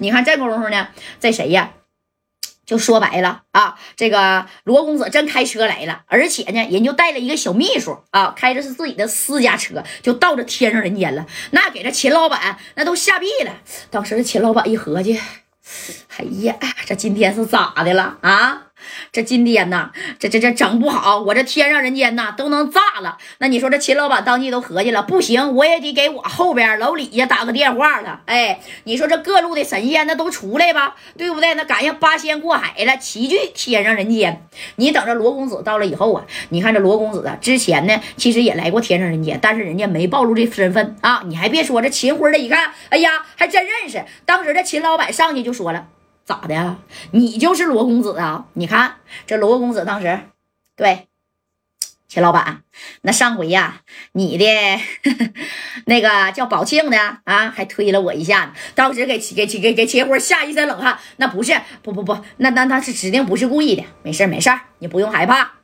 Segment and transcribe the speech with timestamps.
[0.00, 0.88] 你看这功夫呢，
[1.20, 1.74] 这谁呀？
[2.66, 11.26] 就说白了啊，这个罗公子真开车来了，而且呢，人就带了一个小秘书啊，开着是自己的私家车，就到这天上人间了。
[11.50, 13.52] 那给这秦老板那都吓毙了。
[13.90, 15.18] 当时秦老板一合计，
[16.16, 16.56] 哎呀，
[16.86, 18.69] 这今天是咋的了啊？
[19.12, 23.18] 这今天呐，这这这整不好，我这天上人间呐都能炸了。
[23.38, 28.20] 那你说这秦老板当即都合计了，不行，我也得给我后边老李家打个电话了。
[28.26, 31.54] 哎，你说这各路的神仙那都出来吧，对不对？
[31.54, 34.46] 那赶上八仙过海了，齐聚天上人间。
[34.76, 41.22] 你等着罗公子到了以后啊，你看这罗公子啊，之前呢其实也来过天上人间，但是人家没暴露这身份啊。
[41.26, 44.04] 你还别说，这秦辉的一看，哎呀，还真认识。
[44.24, 45.86] 当时这秦老板上去就说了。
[46.30, 46.76] 咋的？
[47.10, 48.46] 你就是罗公子啊？
[48.52, 50.20] 你看这罗公子当时，
[50.76, 51.08] 对，
[52.06, 52.62] 秦老板，
[53.02, 53.80] 那上回呀，
[54.12, 54.44] 你的
[55.86, 60.96] 那个叫宝庆的啊，还推了我一下，当时给给给给给秦辉吓一身冷汗。
[61.16, 63.84] 那不是，不不不，那那他是指定不是故意的。
[64.04, 65.54] 没事没事你不用害怕。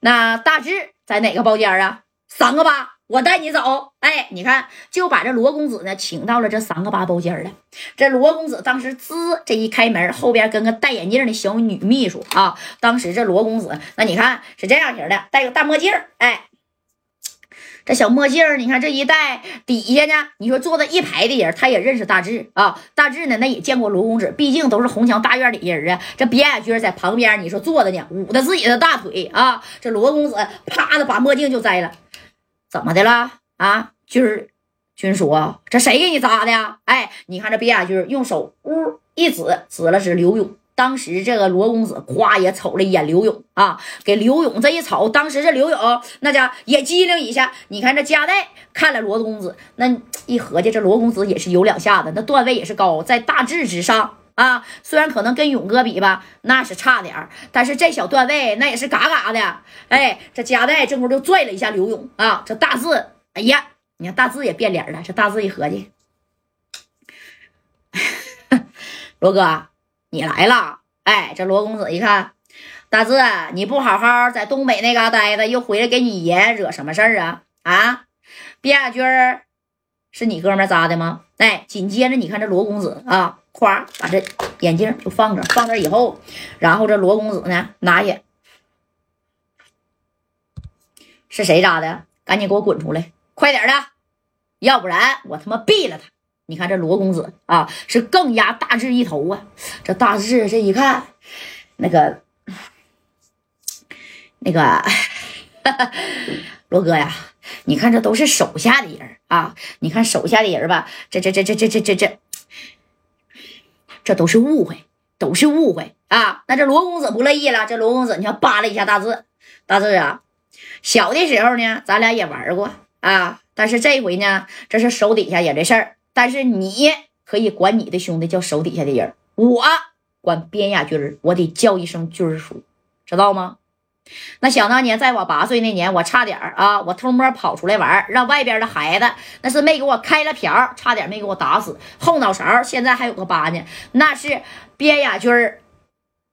[0.00, 2.00] 那大志在哪个包间啊？
[2.26, 2.91] 三个八。
[3.08, 7.50] 我带你走，哎，你看，就把这罗公子呢请到了这三个八包间了。
[7.94, 12.58] 这罗公子当时滋这一开门，后边跟个戴眼镜的小女秘书啊。
[12.80, 16.44] 当时这罗公子，那你看是这样型的，戴个大墨镜哎，
[17.84, 22.80] 这小墨镜你看这一戴，底下呢，你说坐在一排的人，他也认识大志啊。
[22.94, 26.02] 大志呢，那也见过罗公子，毕竟都是红墙大院里的人啊。
[26.16, 29.62] 这别雅军在旁边，你说坐着呢，捂着自己的大腿啊。
[29.82, 31.92] 这罗公子啪的把墨镜就摘了。
[32.72, 34.48] 怎么的了啊，军儿，
[34.96, 35.30] 军叔，
[35.68, 36.78] 这谁给你扎的呀？
[36.86, 40.56] 哎，你看这边雅军用手呜一指，指了指刘勇。
[40.74, 45.78] 当时这个罗公子夸也瞅了一眼刘勇啊，给刘勇这一瞅，当时这刘勇
[46.20, 47.52] 那家也机灵一下。
[47.68, 54.64] 你看这加代看了罗公子，那一合计，这罗公子也是有两下子，那段位也是高，在大智之上啊。
[54.82, 59.60] 虽然可能跟勇哥比吧，那是差点但是这小段位那也是嘎嘎的。
[59.88, 62.88] 哎，这加代这功夫就拽了一下刘勇啊，这大志，
[63.34, 63.66] 哎呀，
[63.98, 65.02] 你看大志也变脸了。
[65.04, 65.90] 这大志一合计，
[69.18, 69.68] 罗哥，
[70.10, 70.80] 你来了。
[71.04, 72.32] 哎，这罗公子一看，
[72.88, 73.18] 大志，
[73.54, 77.42] 你不好好在东北那嘎待着，又回来给你爷惹什么事儿啊？
[77.64, 78.04] 啊，
[78.60, 79.02] 卞亚军
[80.10, 81.22] 是你哥们扎的吗？
[81.38, 84.24] 哎，紧接着你看这罗公子啊，夸把这
[84.60, 86.20] 眼镜就放这，放这以后，
[86.58, 88.20] 然后这罗公子呢拿下。
[91.28, 92.04] 是谁扎的？
[92.24, 93.12] 赶紧给我滚出来！
[93.34, 93.72] 快点的，
[94.58, 96.04] 要不然我他妈毙了他！
[96.46, 99.46] 你看这罗公子啊，是更压大志一头啊！
[99.82, 101.06] 这大志这一看，
[101.76, 102.22] 那个
[104.40, 104.84] 那个
[106.68, 107.14] 罗哥呀，
[107.64, 109.54] 你看这都是手下的人啊！
[109.78, 112.18] 你看手下的人吧，这这这这这这这这，
[114.04, 114.84] 这都是误会，
[115.18, 116.44] 都是误会啊！
[116.48, 119.24] 那这罗公子不乐意了，这罗公子你看扒拉一下大志，
[119.66, 120.22] 大志啊！
[120.82, 122.70] 小的时候呢，咱俩也玩过
[123.00, 125.96] 啊，但是这回呢，这是手底下人的事儿。
[126.12, 126.90] 但是你
[127.24, 129.62] 可以管你的兄弟叫手底下的人，我
[130.20, 132.62] 管边亚军我得叫一声军叔，
[133.06, 133.58] 知道吗？
[134.40, 144.42] 那想当年，在我八岁那年，我差点啊，我偷摸跑出来玩，让外边的孩子那是没给我开了瓢，差点没给我打死，后脑勺现在还有个疤呢，那是
[144.76, 145.32] 边亚军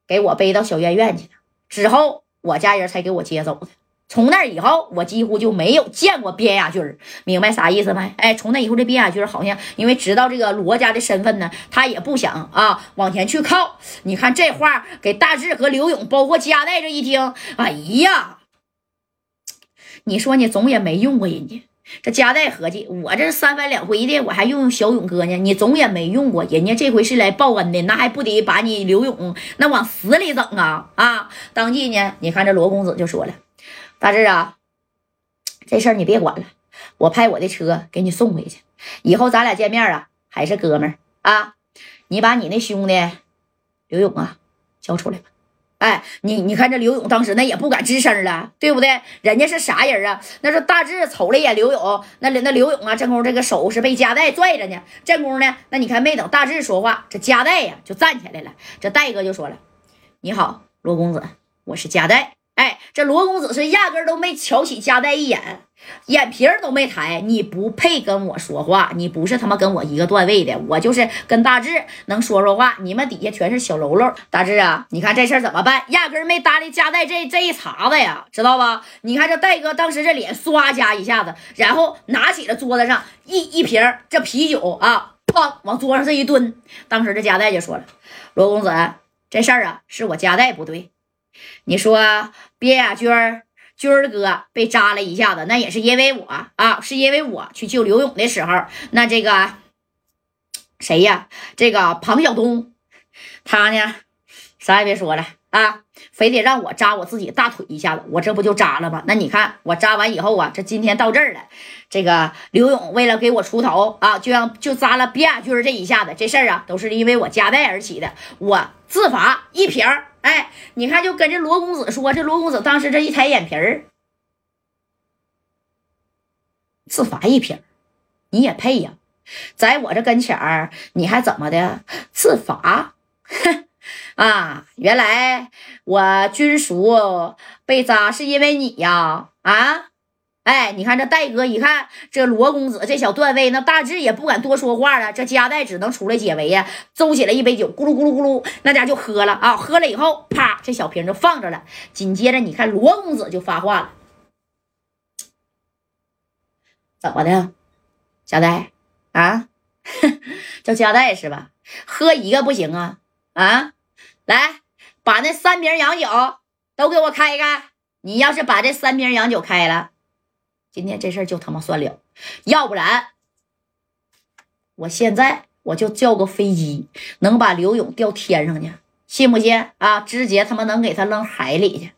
[0.08, 1.30] 给我背到小院院去的，
[1.70, 3.68] 之后我家人才给我接走的。
[4.10, 8.12] 从那以后，我几乎就没有见过边雅军明白啥意思没？
[8.18, 13.78] 哎，从那以后，这边雅军好像因为知道这个罗家的身份呢，他也不想啊往前去靠。
[14.04, 18.40] 你看这话给大志和刘勇，包括加代这一听，哎呀，
[20.06, 21.62] 你说你总也没用过人家。
[22.02, 31.30] 这加代合计，我这三番两回的，我还用用小勇哥呢，你总也没用过人家，这回是来报恩的，那还不得把你刘勇那往死里整啊啊！
[31.54, 33.34] 当即呢，你看这罗公子就说了。
[34.00, 34.56] 大志啊，
[35.68, 36.46] 这事儿你别管了，
[36.98, 38.62] 我派我的车给你送回去。
[39.02, 40.96] 以后咱俩见面啊，还是哥们儿
[41.30, 41.56] 啊。
[42.08, 42.98] 你把你那兄弟
[43.90, 44.38] 刘勇啊
[44.80, 45.26] 交出来吧。
[45.80, 49.02] 哎，你你看这刘勇当时那也不敢吱声了，对不对？
[49.22, 50.22] 人家是啥人啊？
[50.42, 54.82] 那是大志瞅了一眼刘勇，那那刘勇啊，正宫这个手是被夹带拽着呢。
[55.04, 58.54] 正宫呢，那你看没等大志说话，这夹带呀就站起来了。
[58.80, 59.58] 这戴哥就说了
[60.22, 61.22] ：“你好，罗公子，
[61.66, 65.62] 我是夹带。”哎，这罗公子是压根都没瞧起加代一眼，
[66.08, 67.22] 眼皮儿都没抬。
[67.22, 72.76] 你不配跟我说话，你不是他妈跟我一个段位的，我就是跟大志能说说话。
[72.82, 74.14] 你们底下全是小喽啰。
[74.30, 75.84] 大志啊，你看这事儿怎么办？
[75.88, 78.86] 压根没搭理加代这这一茬子呀，知道吧？
[79.04, 85.16] 你看这戴哥当时这脸唰加一下子，然后拿起了桌子上一一瓶这啤酒啊。
[85.28, 86.56] 砰往桌上这一蹲。
[86.90, 87.84] 当时这夹带就说了
[88.34, 88.70] ：“罗公子，
[89.30, 90.90] 这事儿啊是我夹带不对。
[91.66, 93.44] 你说别雅军儿
[93.76, 96.28] 军儿哥被扎了一下子，那也是因为我
[96.58, 99.54] 啊，是因为我去救刘勇的时候，那这个
[100.80, 101.28] 谁呀？
[101.56, 102.74] 这个庞晓东，
[103.44, 103.96] 他呢
[104.60, 105.80] 啥也别说了。”啊，
[106.12, 109.04] 非得让我扎我自己大腿一下子，我这不就扎了吗？
[109.08, 111.40] 那你看我扎完以后啊，这今天到这儿了。
[111.90, 119.88] 这个刘勇为了给我出头啊，就让就扎了别亚军这一下子，这事儿啊都是因为我夹带而起的，我自罚一瓶。
[120.22, 123.86] 哎，你看就跟这罗公子说，这罗公子当时这一抬眼皮儿，
[126.88, 127.62] 自罚一瓶
[128.32, 128.94] 你也配呀？
[129.56, 132.96] 在我这跟前儿，你还怎么的自罚？
[133.24, 133.66] 哼！
[134.16, 135.50] 啊，原来
[135.86, 139.30] 我军叔被扎是因为你呀！
[139.42, 139.89] 啊，
[140.50, 145.14] 哎，你看这戴哥一看这罗公子这小段位，那大致也不敢多说话了。
[145.14, 149.56] 这夹带只能出来解围呀，周起来一杯酒，咕噜咕噜咕噜，那家就喝了啊！
[149.56, 151.66] 喝了以后，啪，这小瓶就放着了。
[151.94, 153.94] 紧接着，你看罗公子就发话了
[157.00, 157.52] ：“怎么的，
[158.26, 158.72] 夹带
[159.12, 159.50] 啊？
[160.66, 161.52] 叫夹带是吧？
[161.86, 162.98] 喝一个不行啊？
[163.34, 163.74] 啊？”
[164.26, 164.62] 来，
[165.04, 166.08] 把那三瓶洋酒
[166.76, 167.66] 都给我开开！
[168.02, 169.92] 你要是把这三瓶洋酒开了，
[170.72, 172.00] 今天这事儿就他妈算了。
[172.46, 173.08] 要不然，
[174.76, 176.88] 我现在我就叫个飞机，
[177.20, 178.72] 能把刘勇吊天上去，
[179.08, 180.02] 信不信啊？
[180.02, 181.92] 直接他妈能给他扔海里去。